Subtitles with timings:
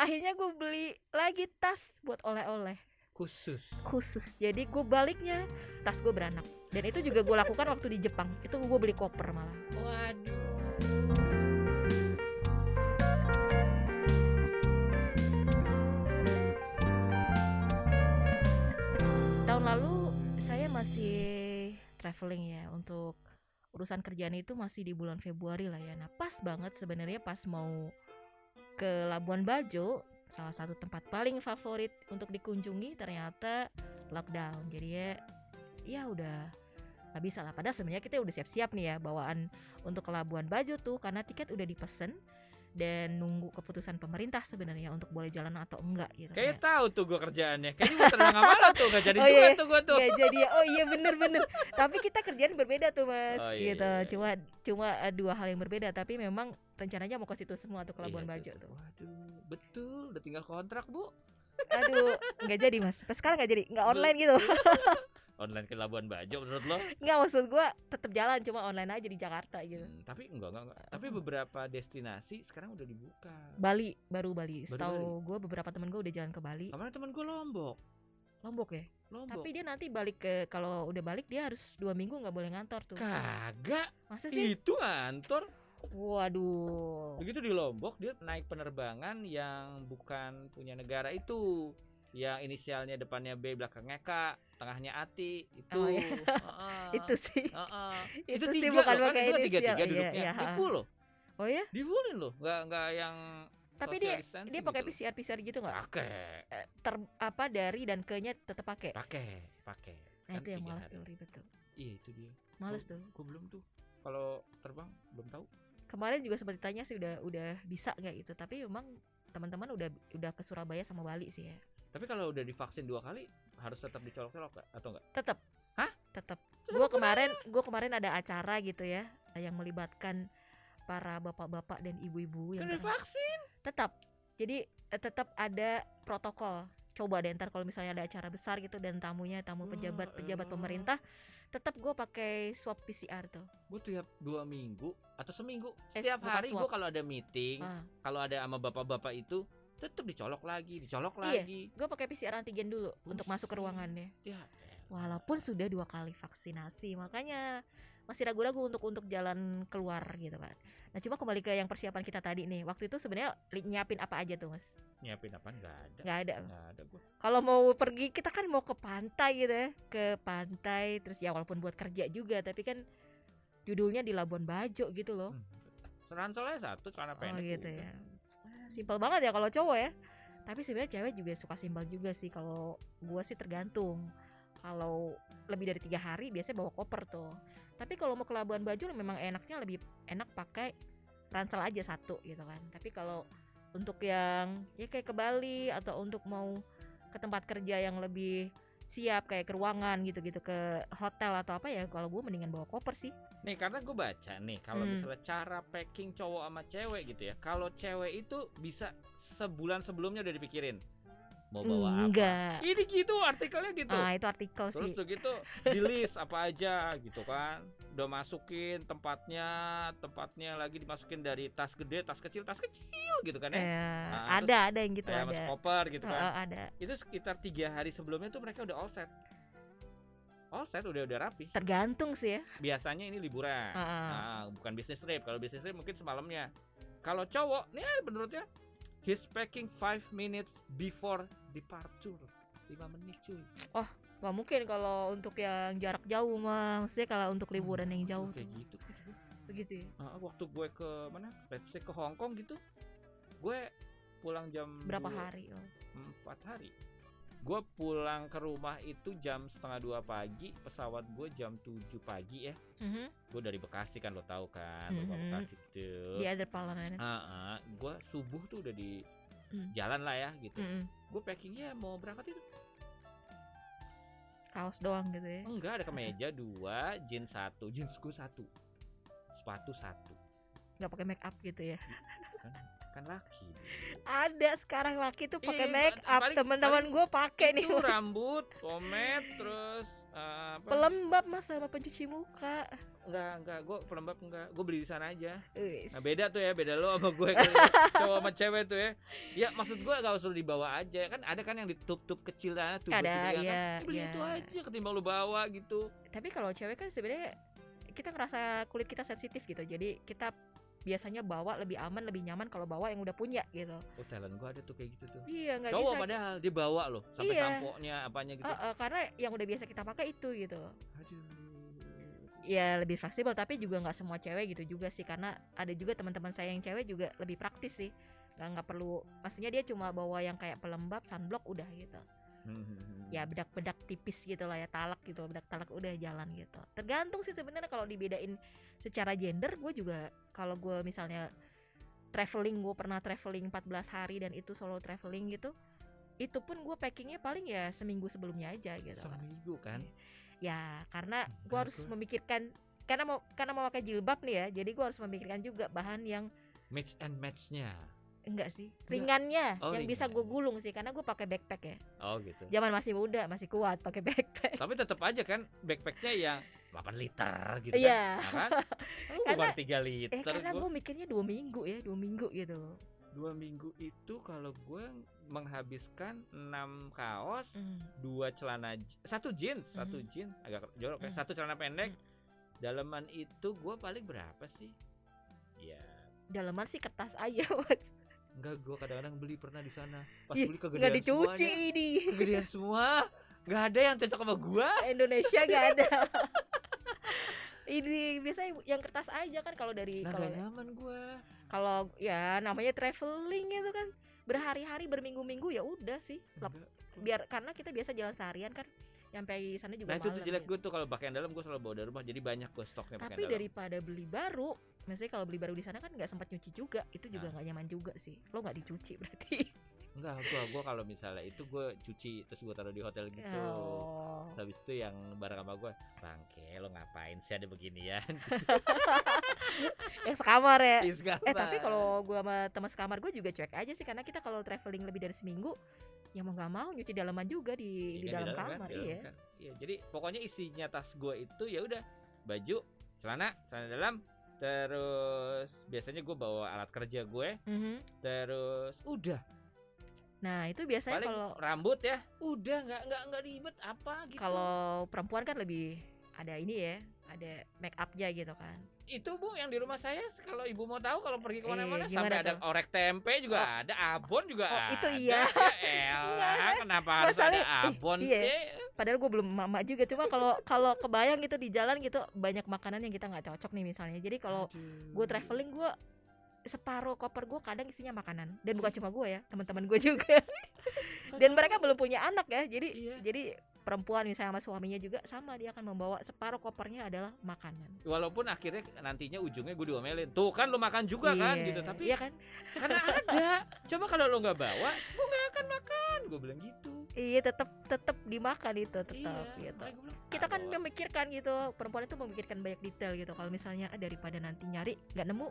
[0.00, 2.80] akhirnya gue beli lagi tas buat oleh-oleh.
[3.12, 3.60] Khusus.
[3.84, 4.32] Khusus.
[4.40, 5.44] Jadi gue baliknya
[5.84, 6.48] tas gue beranak.
[6.72, 8.32] Dan itu juga gue lakukan waktu di Jepang.
[8.40, 9.58] Itu gue beli koper malah.
[9.76, 10.40] Waduh.
[19.44, 20.16] Tahun lalu
[20.48, 21.20] saya masih
[22.00, 23.20] traveling ya untuk
[23.76, 25.92] urusan kerjaan itu masih di bulan Februari lah ya.
[25.92, 27.92] Nah pas banget sebenarnya pas mau
[28.80, 30.00] ke Labuan Bajo,
[30.32, 33.68] salah satu tempat paling favorit untuk dikunjungi ternyata
[34.08, 34.72] lockdown.
[34.72, 35.10] Jadi ya,
[35.84, 36.48] ya udah
[37.12, 37.52] nggak bisa lah.
[37.52, 39.52] Padahal sebenarnya kita udah siap-siap nih ya bawaan
[39.84, 42.16] untuk ke Labuan Bajo tuh karena tiket udah dipesen
[42.70, 46.30] dan nunggu keputusan pemerintah sebenarnya untuk boleh jalan atau enggak gitu.
[46.30, 47.72] Kayaknya tahu tuh gue kerjaannya.
[47.74, 49.58] Kayaknya gue terbang ke mana tuh gak jadi Oh, juga iya.
[49.58, 49.96] tuh gue tuh.
[49.98, 50.38] Nggak jadi.
[50.54, 51.42] Oh iya bener-bener.
[51.74, 53.82] tapi kita kerjaan berbeda tuh mas, Oh, iya, gitu.
[53.82, 54.08] iya, iya.
[54.08, 54.28] Cuma
[54.62, 55.90] cuma eh, dua hal yang berbeda.
[55.90, 58.70] Tapi memang rencananya mau ke situ semua tuh ke Labuan Iya Bajo tuh.
[58.70, 60.02] Waduh, betul.
[60.14, 61.10] Udah tinggal kontrak bu.
[61.68, 62.96] Aduh, nggak jadi mas.
[63.02, 64.36] Sampai sekarang nggak jadi, nggak online gitu.
[65.40, 66.76] Online ke Labuan Bajo menurut lo?
[67.00, 69.88] Nggak maksud gua tetap jalan, cuma online aja di Jakarta gitu.
[69.88, 70.78] Hmm, tapi enggak, enggak, enggak.
[70.92, 73.32] Tapi beberapa destinasi sekarang udah dibuka.
[73.56, 74.68] Bali, baru Bali.
[74.68, 76.68] Setahu gue beberapa temen gue udah jalan ke Bali.
[76.68, 77.76] Kemarin teman gue Lombok.
[78.44, 78.84] Lombok ya.
[79.10, 79.32] Lombok.
[79.40, 82.80] Tapi dia nanti balik ke kalau udah balik dia harus dua minggu nggak boleh ngantor
[82.84, 82.96] tuh.
[83.00, 83.88] kagak.
[84.06, 84.54] Masa sih?
[84.54, 85.48] Itu ngantor.
[85.88, 87.16] Waduh.
[87.16, 91.72] Begitu di Lombok dia naik penerbangan yang bukan punya negara itu.
[92.10, 94.10] Yang inisialnya depannya B belakangnya K,
[94.56, 95.78] tengahnya Ati itu.
[95.78, 96.02] Oh, iya.
[96.02, 96.88] Heeh.
[96.98, 97.46] Itu sih.
[97.46, 97.94] Heeh.
[98.26, 100.12] Itu itu sih tiga bukan loh, kan itu kan tiga tiga Iya, duduknya.
[100.12, 100.54] iya, Di ha.
[100.58, 100.86] full loh.
[101.36, 101.64] Oh ya?
[101.68, 102.32] Di fullin loh.
[102.36, 103.16] Nggak nggak yang
[103.78, 104.92] Tapi dia dia pakai gitu.
[104.92, 105.76] PCR PCR gitu nggak?
[105.80, 106.08] Pakai.
[106.46, 108.92] Eh, ter apa dari dan ke-nya tetap pakai.
[108.92, 109.28] Pakai,
[109.62, 109.96] pakai.
[110.28, 111.00] Nah, Kan itu yang malas hari.
[111.06, 111.44] ribet tuh.
[111.74, 112.30] Iya itu dia.
[112.58, 112.88] Males Oh.
[112.90, 113.00] tuh.
[113.14, 113.62] Gue belum tuh.
[114.00, 114.26] Kalau
[114.60, 115.44] terbang belum tahu.
[115.86, 118.32] Kemarin juga sempat ditanya sih udah udah bisa nggak gitu.
[118.34, 118.84] Tapi memang
[119.30, 121.56] teman-teman udah udah ke Surabaya sama Bali sih ya.
[121.90, 123.26] Tapi kalau udah divaksin dua kali
[123.58, 125.04] harus tetap dicolok-colok atau enggak?
[125.12, 125.38] Tetap.
[125.74, 125.90] Hah?
[126.10, 126.38] Tetap.
[126.68, 130.30] Gua kemarin gua kemarin ada acara gitu ya yang melibatkan
[130.82, 133.38] para bapak-bapak dan ibu-ibu yang Kan udah pernah- vaksin.
[133.60, 133.90] tetap
[134.34, 135.70] jadi eh, tetap ada
[136.02, 140.10] protokol coba deh ntar kalau misalnya ada acara besar gitu dan tamunya tamu Wah, pejabat
[140.12, 140.50] pejabat elah.
[140.50, 140.96] pemerintah
[141.48, 146.50] tetap gue pakai swab PCR tuh Gue tiap dua minggu atau seminggu Eh, setiap hari
[146.50, 147.82] gue kalau ada meeting, ah.
[148.00, 149.46] kalau ada sama bapak-bapak itu
[149.80, 151.42] tetap dicolok lagi, dicolok Iya.
[151.42, 151.60] lagi.
[151.70, 153.60] gue pakai PCR antigen dulu untuk masuk ke Buset.
[153.60, 154.40] ruangannya Ya,
[154.86, 157.64] walaupun sudah dua kali vaksinasi makanya
[158.04, 160.52] masih ragu-ragu untuk untuk jalan keluar gitu kan
[160.90, 164.34] nah cuma kembali ke yang persiapan kita tadi nih waktu itu sebenarnya nyiapin apa aja
[164.34, 164.66] tuh mas
[165.00, 166.00] nyiapin apa nggak ada.
[166.02, 167.00] nggak ada Nggak ada gue.
[167.16, 171.56] kalau mau pergi kita kan mau ke pantai gitu ya ke pantai terus ya walaupun
[171.56, 172.82] buat kerja juga tapi kan
[173.62, 175.32] judulnya di Labuan Bajo gitu loh
[176.02, 177.46] Serancelnya satu celana oh pendek.
[177.54, 177.78] gitu udah.
[177.78, 177.92] ya
[178.70, 179.90] simpel banget ya kalau cowok ya.
[180.46, 184.02] Tapi sebenarnya cewek juga suka simpel juga sih kalau gua sih tergantung.
[184.62, 185.14] Kalau
[185.46, 187.32] lebih dari tiga hari biasanya bawa koper tuh.
[187.76, 190.76] Tapi kalau mau ke Labuan Bajo memang enaknya lebih enak pakai
[191.32, 192.60] ransel aja satu gitu kan.
[192.72, 193.24] Tapi kalau
[193.72, 196.58] untuk yang ya kayak ke Bali atau untuk mau
[197.10, 198.50] ke tempat kerja yang lebih
[198.90, 202.98] siap kayak ke ruangan gitu-gitu ke hotel atau apa ya kalau gue mendingan bawa koper
[202.98, 204.92] sih Nih karena gue baca nih kalau Hmm.
[204.94, 207.34] misalnya cara packing cowok sama cewek gitu ya.
[207.40, 208.92] Kalau cewek itu bisa
[209.40, 210.76] sebulan sebelumnya udah dipikirin
[211.50, 212.06] mau bawa apa.
[212.06, 213.96] enggak Ini gitu artikelnya gitu.
[213.96, 215.32] ah itu artikel Terus sih tuh gitu
[215.66, 217.64] di list apa aja gitu kan.
[217.90, 219.48] Udah masukin tempatnya,
[219.98, 223.58] tempatnya lagi dimasukin dari tas gede, tas kecil, tas kecil gitu kan ya.
[223.58, 226.22] Eh, Nah, ada ada yang gitu Kayak ada koper gitu Eh, kan.
[226.22, 229.08] eh, ada Itu sekitar tiga hari sebelumnya tuh mereka udah all set.
[230.50, 231.46] All set udah udah rapi.
[231.54, 233.70] tergantung sih ya Biasanya ini liburan.
[233.70, 234.02] Ah, ah.
[234.10, 235.22] Nah, bukan bisnis trip.
[235.22, 236.50] Kalau bisnis trip mungkin semalamnya.
[237.00, 238.42] Kalau cowok, nih menurutnya
[239.00, 241.24] he's packing 5 minutes before
[241.54, 242.18] departure.
[242.66, 243.38] 5 menit cuy.
[244.20, 248.52] Gak mungkin kalau untuk yang jarak jauh mah maksudnya kalau untuk liburan yang jauh kayak
[248.52, 249.12] tuh gitu juga.
[249.48, 251.32] begitu ya Nah, waktu gue ke mana?
[251.48, 252.52] Let's say ke Hong Kong gitu.
[253.40, 253.72] Gue
[254.20, 255.64] pulang jam berapa dua- hari oh.
[255.96, 256.68] empat hari
[257.40, 262.54] gue pulang ke rumah itu jam setengah dua pagi pesawat gue jam 7 pagi ya.
[262.78, 263.08] Mhm.
[263.30, 265.24] gue dari Bekasi kan lo tahu kan rumah Mhm.
[265.26, 266.94] Bekasi tuh di other parliament
[267.72, 269.00] gue subuh tuh udah di
[269.50, 269.72] Hmm.
[269.72, 270.58] jalan lah ya gitu.
[270.58, 270.82] Mhm.
[271.10, 272.42] gue packingnya mau berangkat itu.
[274.50, 275.42] Kaos doang gitu ya?
[275.42, 278.44] Enggak ada kemeja dua jeans satu jeans gue satu
[279.32, 280.14] sepatu satu.
[280.76, 281.78] Nggak pakai make up gitu ya?
[281.78, 282.52] Kan
[282.90, 283.46] kan laki
[284.02, 287.86] ada sekarang laki tuh pakai make up teman-teman gue pakai nih itu Mas.
[287.86, 290.66] rambut pomade terus apa?
[290.66, 292.66] pelembab mas sama pencuci muka
[293.00, 294.46] Enggak, enggak, gue pelembab enggak.
[294.52, 295.40] Gue beli di sana aja.
[295.56, 295.88] Wis.
[295.90, 297.42] Nah beda tuh ya, beda lo sama gue ya.
[297.96, 298.90] cowok sama cewek tuh ya.
[299.34, 302.92] Ya maksud gue gak usah dibawa aja kan ada kan yang ditup-tup kecil lah tuh
[302.92, 303.78] Ada, gitu ya kan.
[303.88, 304.06] Beli iya.
[304.12, 305.88] itu aja ketimbang lu bawa gitu.
[306.12, 307.34] tapi kalau cewek kan sebenarnya
[307.94, 310.30] kita ngerasa kulit kita sensitif gitu jadi kita
[310.80, 314.48] biasanya bawa lebih aman lebih nyaman kalau bawa yang udah punya gitu Oh talent gue
[314.48, 315.22] ada tuh kayak gitu tuh.
[315.28, 317.44] iya nggak bisa padahal dia bawa loh sampai Iya.
[317.46, 318.46] sampo-nya apanya gitu.
[318.46, 320.60] Eh, eh, karena yang udah biasa kita pakai itu gitu
[320.96, 321.22] Aduh.
[322.42, 326.32] ya lebih fleksibel tapi juga nggak semua cewek gitu juga sih karena ada juga teman-teman
[326.32, 327.92] saya yang cewek juga lebih praktis sih
[328.34, 332.00] nggak nggak perlu maksudnya dia cuma bawa yang kayak pelembab sunblock udah gitu
[332.40, 333.04] Hmm.
[333.12, 337.36] ya bedak-bedak tipis gitu lah ya talak gitu bedak talak udah jalan gitu tergantung sih
[337.36, 338.32] sebenarnya kalau dibedain
[338.80, 341.28] secara gender gue juga kalau gue misalnya
[342.10, 345.54] traveling gue pernah traveling 14 hari dan itu solo traveling gitu
[346.16, 349.80] itu pun gue packingnya paling ya seminggu sebelumnya aja gitu Seminggu kan.
[350.38, 352.40] ya karena gue Enggak, harus memikirkan
[352.84, 356.26] karena mau karena mau pakai jilbab nih ya jadi gue harus memikirkan juga bahan yang
[356.70, 357.72] Match and matchnya.
[358.20, 360.14] enggak sih ringannya Oh, yang bisa ringan.
[360.14, 362.44] gue gulung sih karena gue pakai backpack ya Oh gitu.
[362.46, 366.38] zaman masih muda masih kuat pakai backpack Tapi tetap aja kan backpacknya yang
[366.70, 368.18] 8 liter gitu Iya.
[368.20, 368.30] kan.
[368.48, 368.50] Nah, kan?
[369.20, 370.12] Karena- bukan 3 liter.
[370.12, 372.60] Eh karena gua- gue mikirnya dua minggu ya dua minggu gitu.
[373.10, 374.86] dua minggu itu kalau gue
[375.26, 377.42] menghabiskan 6 kaos,
[377.98, 380.06] dua celana, j- satu jeans, satu Mhm.
[380.08, 381.16] jeans agak jorok ya, Mhm.
[381.16, 381.90] satu celana pendek.
[381.90, 381.98] Mhm.
[382.60, 384.70] Daleman itu gue paling berapa sih?
[385.56, 385.82] Ya,
[386.28, 387.82] Daleman sih kertas aja mas.
[388.30, 390.06] enggak gue kadang-kadang beli pernah di sana.
[390.24, 391.68] Pas Ih, beli kegedean Nggak dicuci semuanya.
[391.68, 391.88] ini.
[392.06, 392.86] Kegedean semua.
[393.42, 394.70] Enggak ada yang cocok sama gua.
[394.84, 395.88] Indonesia nggak ada.
[397.70, 401.02] ini biasanya yang kertas aja kan kalau dari Nah, kalau nyaman gua.
[401.46, 403.86] kalau ya namanya traveling itu kan
[404.22, 406.66] berhari-hari berminggu-minggu ya udah sih Lep-
[406.96, 408.66] biar karena kita biasa jalan seharian kan
[409.08, 411.74] sampai sana juga Nah itu tuh jelek gue tuh kalau pakaian dalam gue selalu bawa
[411.76, 413.34] dari rumah jadi banyak gue stoknya pakaian tapi dalam.
[413.34, 414.50] daripada beli baru
[414.84, 417.32] maksudnya kalau beli baru di sana kan nggak sempat nyuci juga itu juga Nah.
[417.32, 419.38] nggak nyaman juga sih lo nggak dicuci berarti
[420.00, 423.36] Enggak, gua gua kalau misalnya itu gue cuci terus gue taruh di hotel gitu.
[423.36, 424.24] Oh.
[424.32, 428.08] Terus habis itu yang bareng sama gue, bangke lo ngapain sih ada beginian?
[430.08, 433.72] yang sekamar ya Is eh tapi kalau gua sama teman sekamar gue juga cuek aja
[433.76, 435.52] sih karena kita kalau traveling lebih dari seminggu
[436.16, 440.20] ya mau nggak mau nyuci dalaman juga di di dalam kamar iya Iya, jadi pokoknya
[440.20, 441.80] isinya tas gue itu ya udah
[442.28, 442.60] baju,
[443.00, 443.94] celana, celana dalam,
[444.36, 447.74] terus biasanya gue bawa alat kerja gue, Mhm.
[448.04, 449.16] terus udah
[450.20, 454.20] nah itu biasanya kalau rambut ya, udah nggak nggak nggak ribet apa gitu.
[454.20, 455.80] kalau perempuan kan lebih
[456.12, 456.76] ada ini ya
[457.10, 458.56] ada make upnya gitu kan.
[458.84, 461.94] Itu bu yang di rumah saya kalau ibu mau tahu kalau pergi ke mana-mana Eh,
[461.94, 464.74] sampai gimana ada orek tempe juga ada abon juga Oh, ada.
[464.74, 465.20] itu iya.
[465.30, 468.18] ya elah kenapa harus ada eh, abon iya.
[468.18, 468.38] sih?
[468.74, 472.82] Padahal gue belum mama juga cuma kalau kalau kebayang gitu di jalan gitu banyak makanan
[472.82, 473.98] yang kita nggak cocok nih misalnya.
[474.02, 474.50] Jadi kalau
[474.90, 475.70] gue traveling gue
[476.42, 478.40] separuh koper gue kadang isinya makanan.
[478.40, 480.16] Dan bukan cuma gue ya teman-teman gue juga.
[481.12, 482.96] Dan mereka belum punya anak ya jadi Iya.
[483.02, 483.22] jadi
[483.60, 487.84] perempuan misalnya sama suaminya juga sama dia akan membawa separuh kopernya adalah makanan.
[487.84, 490.08] Walaupun akhirnya nantinya ujungnya gue diomelin.
[490.10, 491.60] Tuh kan lu makan juga kan Iya, gitu.
[491.60, 492.12] Tapi iya kan?
[492.56, 493.28] karena ada.
[493.68, 498.54] Coba kalau lu nggak bawa nggak akan makan gue bilang gitu iya tetap tetap dimakan
[498.58, 502.92] itu tetap iya gitu bilang, kita kan "Aduh, memikirkan gitu perempuan itu memikirkan banyak detail
[502.92, 505.28] gitu kalau misalnya daripada nanti nyari nggak nemu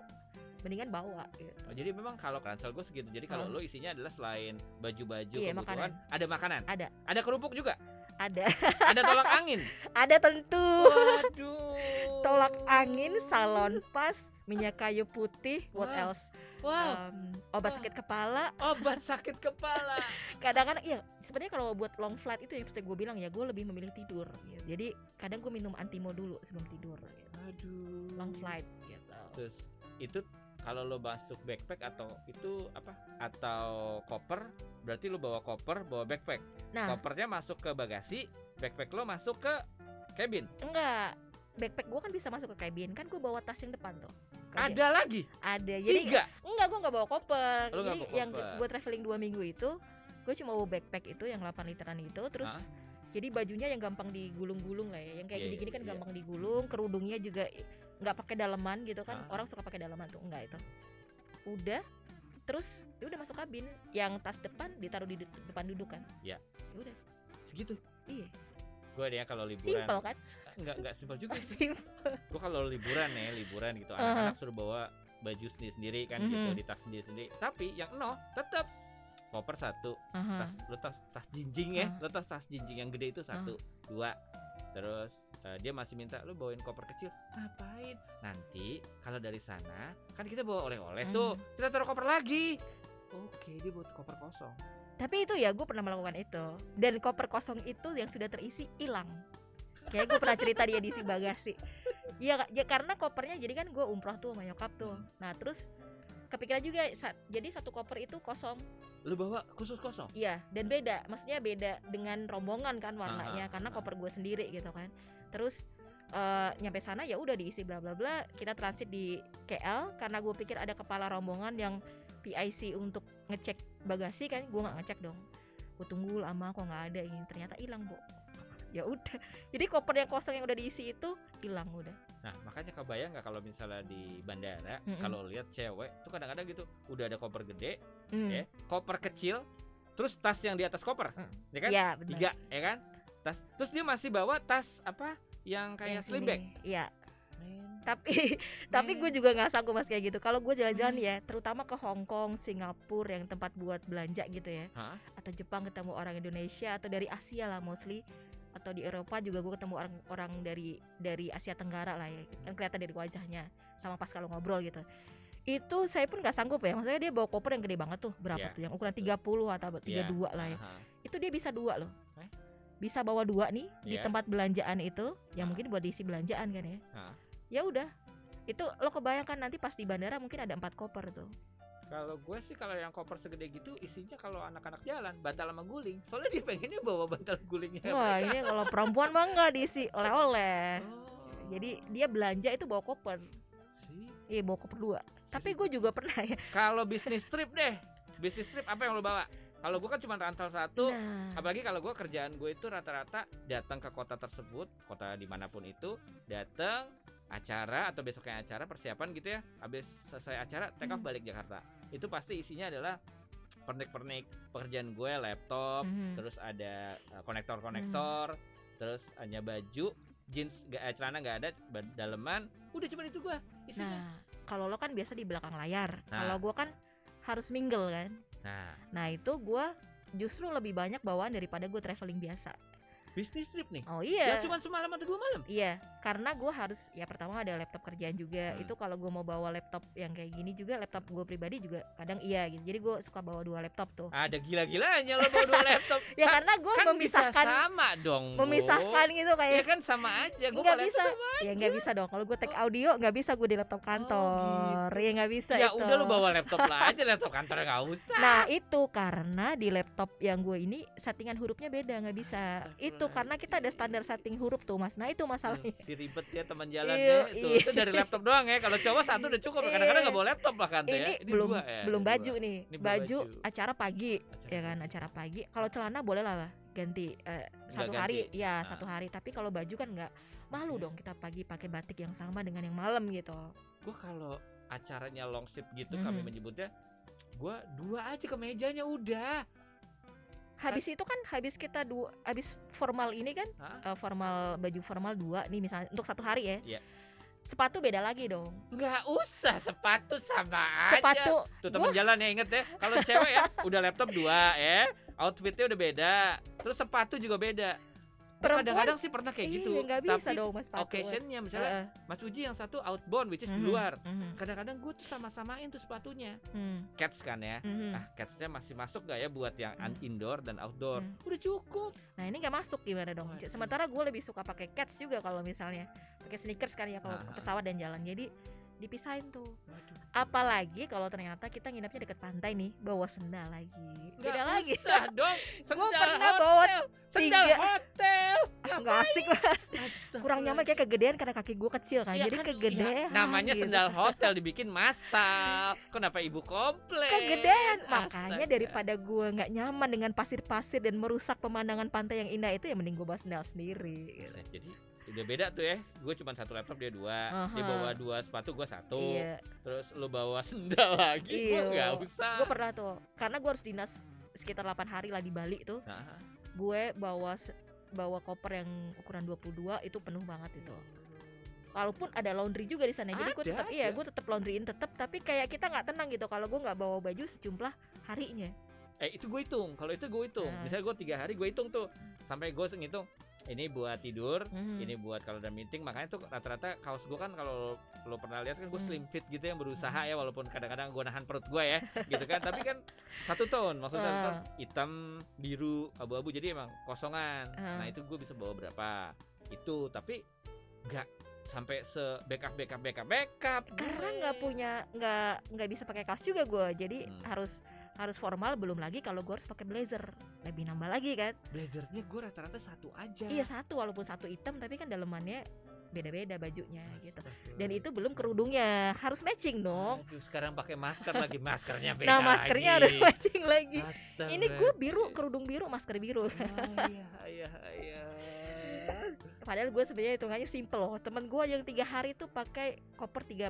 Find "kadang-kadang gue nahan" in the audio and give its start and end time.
390.48-391.26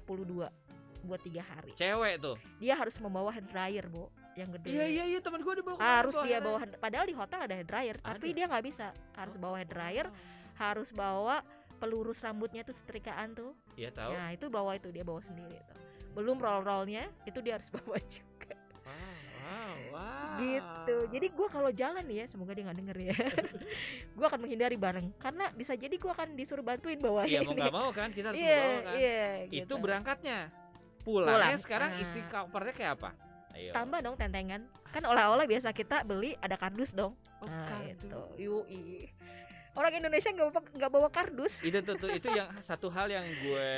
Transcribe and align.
buat 1.05 1.21
tiga 1.21 1.43
hari. 1.43 1.75
Cewek 1.77 2.17
tuh. 2.17 2.35
dia 2.57 2.73
harus 2.73 2.97
membawa 2.97 3.29
hair 3.29 3.45
dryer 3.45 3.85
bu 3.87 4.09
yang 4.39 4.51
gede 4.51 4.67
Iya 4.69 4.85
iya 4.87 5.03
iya 5.07 5.19
teman 5.19 5.39
gue 5.39 5.53
dibawa 5.53 5.75
ke 5.75 5.81
mana 5.81 5.95
harus 5.97 6.15
dia 6.21 6.37
bawa 6.39 6.57
hand- 6.57 6.77
padahal 6.77 7.05
di 7.05 7.13
hotel 7.13 7.39
ada 7.41 7.53
hair 7.53 7.65
dryer 7.65 7.97
tapi 7.97 8.27
Ada. 8.27 8.35
dia 8.35 8.45
nggak 8.47 8.65
bisa 8.65 8.85
harus 9.13 9.35
bawa 9.35 9.55
hair 9.55 9.67
dryer 9.67 10.07
harus 10.55 10.89
bawa 10.89 11.35
pelurus 11.75 12.19
rambutnya 12.19 12.61
tuh 12.61 12.73
setrikaan 12.73 13.31
tuh 13.31 13.51
Iya 13.73 13.89
tahu. 13.89 14.11
nah 14.11 14.29
itu 14.29 14.45
bawa 14.47 14.73
itu 14.73 14.89
dia 14.89 15.01
bawa 15.01 15.19
sendiri 15.19 15.55
tuh 15.61 15.77
belum 16.11 16.35
roll 16.37 16.61
rollnya 16.61 17.07
itu 17.23 17.39
dia 17.39 17.55
harus 17.55 17.71
bawa 17.75 17.95
juga 18.01 18.55
Wow, 18.81 19.15
wow, 19.41 19.75
wow. 19.91 20.37
gitu 20.37 20.95
jadi 21.09 21.27
gua 21.31 21.47
kalau 21.47 21.71
jalan 21.71 22.03
nih 22.03 22.17
ya 22.17 22.25
semoga 22.27 22.51
dia 22.51 22.63
nggak 22.63 22.77
denger 22.77 22.97
ya 22.99 23.15
gua 24.17 24.25
akan 24.27 24.39
menghindari 24.41 24.75
bareng 24.75 25.07
karena 25.15 25.49
bisa 25.51 25.73
jadi 25.73 25.95
gua 25.95 26.11
akan 26.13 26.33
disuruh 26.33 26.61
bantuin 26.61 26.97
bawa 26.97 27.23
Iya 27.23 27.41
mau 27.41 27.45
ini 27.47 27.57
nggak 27.57 27.73
mau 27.73 27.89
kan 27.89 28.09
kita 28.09 28.27
harus 28.29 28.37
iya 28.37 28.57
membawa 28.59 28.79
kan. 28.81 28.93
iya 28.95 29.21
Itu 29.45 29.53
gitu. 29.55 29.73
berangkatnya. 29.77 30.39
Pulangnya 30.99 31.33
Pulang. 31.47 31.63
sekarang 31.63 31.89
Ah. 31.91 32.01
isi 32.01 32.19
kopernya 32.23 32.73
kayak 32.73 32.91
apa? 32.99 33.09
Ayo. 33.51 33.71
tambah 33.71 33.99
dong 33.99 34.15
tentengan. 34.15 34.61
Kan 34.89 35.03
oleh-oleh 35.03 35.45
biasa 35.45 35.69
kita 35.69 36.01
beli 36.01 36.33
ada 36.37 36.55
kardus 36.55 36.91
dong. 36.91 37.13
Oh, 37.39 37.45
nah 37.45 37.65
kardus. 37.65 37.97
itu 37.97 38.21
yui. 38.41 39.09
Orang 39.71 39.95
Indonesia 39.95 40.27
nggak 40.27 40.49
bawa 40.49 40.61
nggak 40.73 40.91
bawa 40.91 41.07
kardus. 41.07 41.53
Itu 41.61 41.79
tuh, 41.79 41.95
tuh 41.95 42.09
itu 42.09 42.27
yang 42.27 42.49
satu 42.67 42.89
hal 42.89 43.07
yang 43.07 43.23
gue 43.23 43.71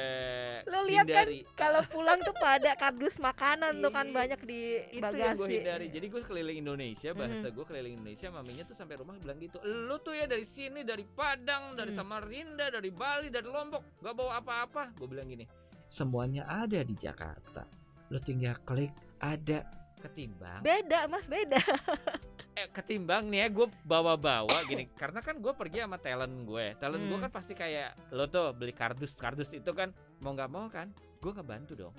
Lo 0.65 0.81
lihat 0.83 1.05
kan 1.05 1.27
kalau 1.53 1.83
pulang 1.85 2.17
tuh 2.17 2.33
pada 2.33 2.73
kardus 2.73 3.19
makanan 3.19 3.77
tuh 3.77 3.91
kan 3.91 4.09
banyak 4.09 4.39
di 4.41 4.61
itu 4.89 5.03
bagasi 5.03 5.21
yang 5.21 5.37
gue 5.37 5.49
hindari. 5.51 5.87
Jadi 5.89 6.05
gue 6.07 6.21
keliling 6.23 6.57
Indonesia 6.57 7.11
bahasa 7.11 7.43
Mhm. 7.43 7.53
gue 7.53 7.65
keliling 7.65 7.93
Indonesia 7.95 8.27
maminya 8.29 8.63
tuh 8.63 8.73
sampai 8.73 8.95
rumah 8.97 9.13
bilang 9.15 9.37
gitu 9.37 9.59
lu 9.61 9.99
tuh 9.99 10.15
ya 10.15 10.25
dari 10.25 10.47
sini 10.47 10.81
dari 10.81 11.03
Padang 11.03 11.75
dari 11.75 11.91
Hmm. 11.91 11.99
Samarinda 11.99 12.65
dari 12.71 12.89
Bali 12.89 13.27
dari 13.27 13.45
Lombok 13.45 13.99
gak 13.99 14.15
bawa 14.15 14.39
apa-apa. 14.39 14.83
Gue 14.95 15.05
bilang 15.07 15.27
gini 15.27 15.45
semuanya 15.85 16.47
ada 16.47 16.81
di 16.81 16.95
Jakarta. 16.95 17.67
Lu 18.09 18.17
tinggal 18.17 18.57
klik 18.63 18.89
ada 19.21 19.63
ketimbang 19.97 20.59
beda 20.59 21.05
mas 21.05 21.23
beda 21.23 21.61
eh 22.59 22.67
ketimbang 22.67 23.29
nih 23.29 23.45
ya 23.45 23.47
gue 23.47 23.67
bawa-bawa 23.81 24.65
gini 24.65 24.89
karena 24.91 25.21
kan 25.21 25.37
gue 25.37 25.53
pergi 25.53 25.77
sama 25.79 25.95
talent 25.95 26.43
gue 26.43 26.65
talent 26.75 26.99
gue 27.01 27.15
Hmm. 27.15 27.23
kan 27.23 27.31
pasti 27.31 27.53
kayak 27.53 27.95
lo 28.11 28.27
tuh 28.27 28.51
beli 28.51 28.73
kardus 28.73 29.13
kardus 29.13 29.47
itu 29.51 29.71
kan 29.71 29.93
mau 30.19 30.33
nggak 30.33 30.49
mau 30.49 30.67
kan 30.67 30.89
gue 31.17 31.31
ngebantu 31.31 31.73
dong 31.77 31.95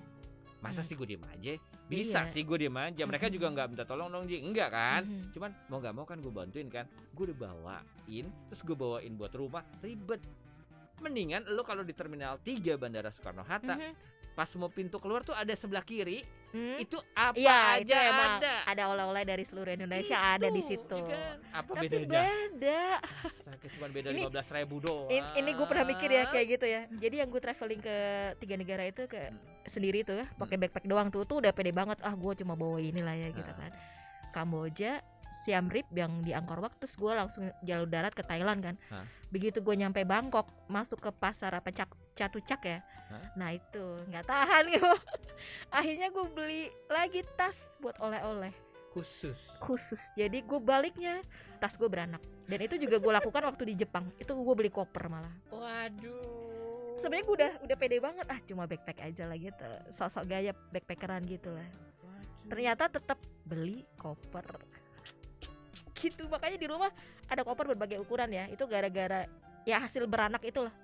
masa 0.58 0.78
Hmm. 0.78 0.88
sih 0.88 0.94
gue 0.94 1.08
diem 1.08 1.24
aja 1.24 1.52
bisa 1.88 2.20
Iya. 2.20 2.30
sih 2.30 2.42
gue 2.42 2.58
diem 2.58 2.76
aja 2.76 3.02
mereka 3.02 3.26
Mhm. 3.26 3.32
juga 3.32 3.46
nggak 3.48 3.66
minta 3.66 3.84
tolong 3.84 4.08
dong 4.08 4.26
Ji 4.26 4.38
enggak 4.38 4.68
kan 4.68 5.02
Mhm. 5.02 5.32
cuman 5.32 5.50
mau 5.66 5.78
nggak 5.78 5.94
mau 5.94 6.04
kan 6.04 6.18
gue 6.18 6.32
bantuin 6.32 6.68
kan 6.68 6.84
gue 7.08 7.24
udah 7.24 7.38
bawain 7.40 8.26
terus 8.46 8.60
gue 8.60 8.76
bawain 8.76 9.12
buat 9.14 9.32
rumah 9.32 9.62
ribet 9.80 10.20
mendingan 11.00 11.42
lo 11.48 11.62
kalau 11.62 11.82
di 11.82 11.90
terminal 11.90 12.38
3 12.38 12.76
bandara 12.76 13.08
Soekarno 13.08 13.42
Hatta 13.42 13.74
Mhm. 13.74 13.92
pas 14.32 14.46
mau 14.54 14.68
pintu 14.68 14.96
keluar 14.96 15.22
tuh 15.22 15.34
ada 15.34 15.50
sebelah 15.52 15.82
kiri 15.82 16.22
Hmm. 16.52 16.76
itu 16.76 17.00
apa 17.12 17.32
Iya 17.32 17.80
itu 17.80 17.88
aja 17.88 17.98
emang 18.06 18.30
ada 18.36 18.52
ada 18.68 18.82
oleh-oleh 18.86 19.24
dari 19.24 19.40
seluruh 19.42 19.72
Indonesia 19.72 20.14
ada 20.14 20.46
di 20.46 20.60
Itu, 20.60 20.68
situ 20.70 21.00
ya 21.00 21.08
kan? 21.08 21.36
apa 21.50 21.70
tapi 21.72 21.86
bedanya 21.88 22.04
beda 22.04 22.82
Astaga, 23.00 23.66
cuma 23.72 23.86
beda 23.88 24.08
Ini- 24.08 24.16
lima 24.18 24.30
belas 24.30 24.48
ribu 24.50 24.76
doang. 24.78 25.08
In- 25.08 25.32
ini 25.34 25.50
gue 25.50 25.64
pernah 25.64 25.86
mikir 25.86 26.08
ya 26.08 26.24
kayak 26.26 26.46
gitu 26.50 26.66
ya 26.66 26.80
jadi 26.92 27.14
yang 27.18 27.28
gue 27.28 27.40
traveling 27.40 27.80
ke 27.80 27.96
tiga 28.38 28.54
negara 28.54 28.84
itu 28.84 29.02
ke 29.06 29.16
Hmm. 29.18 29.40
sendiri 29.64 30.02
tuh 30.02 30.12
ya 30.14 30.26
pakai 30.34 30.56
backpack 30.58 30.84
doang 30.84 31.08
tuh 31.08 31.24
tuh 31.24 31.40
udah 31.40 31.50
pede 31.50 31.72
banget 31.72 31.96
ah 32.00 32.12
gue 32.12 32.32
cuma 32.36 32.52
bawa 32.52 32.76
inilah 32.78 33.14
ya 33.14 33.28
gitu 33.30 33.48
Ah. 33.48 33.56
kan 33.58 33.72
Kamboja 34.30 35.00
Siam 35.34 35.66
Reap 35.66 35.88
yang 35.90 36.20
di 36.20 36.30
Angkor 36.30 36.60
Wat 36.60 36.76
terus 36.76 36.92
gue 36.92 37.08
langsung 37.08 37.48
jalur 37.62 37.86
darat 37.86 38.12
ke 38.12 38.20
Thailand 38.20 38.60
kan 38.62 38.76
Hah? 38.86 39.08
begitu 39.28 39.58
gue 39.58 39.72
nyampe 39.72 40.04
Bangkok 40.04 40.44
masuk 40.66 41.00
ke 41.00 41.10
pasar 41.10 41.52
apa 41.54 41.70
cak 41.70 41.88
catucak 42.12 42.60
ya 42.62 42.78
Hah? 43.12 43.26
nah 43.36 43.50
itu. 43.52 43.86
Nggak 44.08 44.26
tahan 44.26 44.64
gitu 44.72 44.88
akhirnya 45.78 46.08
gue 46.08 46.26
beli 46.32 46.62
lagi 46.88 47.20
tas 47.36 47.56
buat 47.80 47.96
oleh-oleh. 48.00 48.52
Khusus. 48.92 49.40
khusus. 49.56 50.12
Jadi 50.12 50.44
gue 50.44 50.60
baliknya 50.60 51.24
tas 51.56 51.80
gue 51.80 51.88
beranak. 51.88 52.20
Dan 52.44 52.60
itu 52.60 52.76
juga 52.76 53.00
gue 53.00 53.12
lakukan 53.12 53.42
waktu 53.48 53.72
di 53.72 53.74
Jepang. 53.84 54.04
Itu 54.20 54.36
gue 54.36 54.54
beli 54.56 54.68
koper 54.68 55.08
malah. 55.08 55.32
Waduh. 55.48 57.00
sebenarnya 57.00 57.24
gue 57.24 57.36
udah 57.40 57.52
udah 57.64 57.76
pede 57.80 57.96
banget. 58.04 58.26
Ah 58.28 58.38
cuma 58.44 58.68
backpack 58.68 59.00
aja 59.00 59.24
lah 59.24 59.38
gitu. 59.40 59.64
Sosok 59.96 60.28
gaya 60.28 60.52
backpackeran 60.52 61.24
gitu 61.24 61.56
lah. 61.56 61.64
Ternyata 62.52 62.92
tetap 62.92 63.16
beli 63.48 63.88
koper. 63.96 64.44
Gitu. 65.96 66.28
Makanya 66.28 66.58
di 66.60 66.68
rumah 66.68 66.92
ada 67.32 67.42
koper 67.48 67.72
berbagai 67.72 67.96
ukuran 67.96 68.28
ya. 68.28 68.44
Itu 68.52 68.68
gara-gara 68.68 69.24
ya 69.64 69.80
hasil 69.80 70.04
beranak 70.04 70.44
itulah 70.44 70.74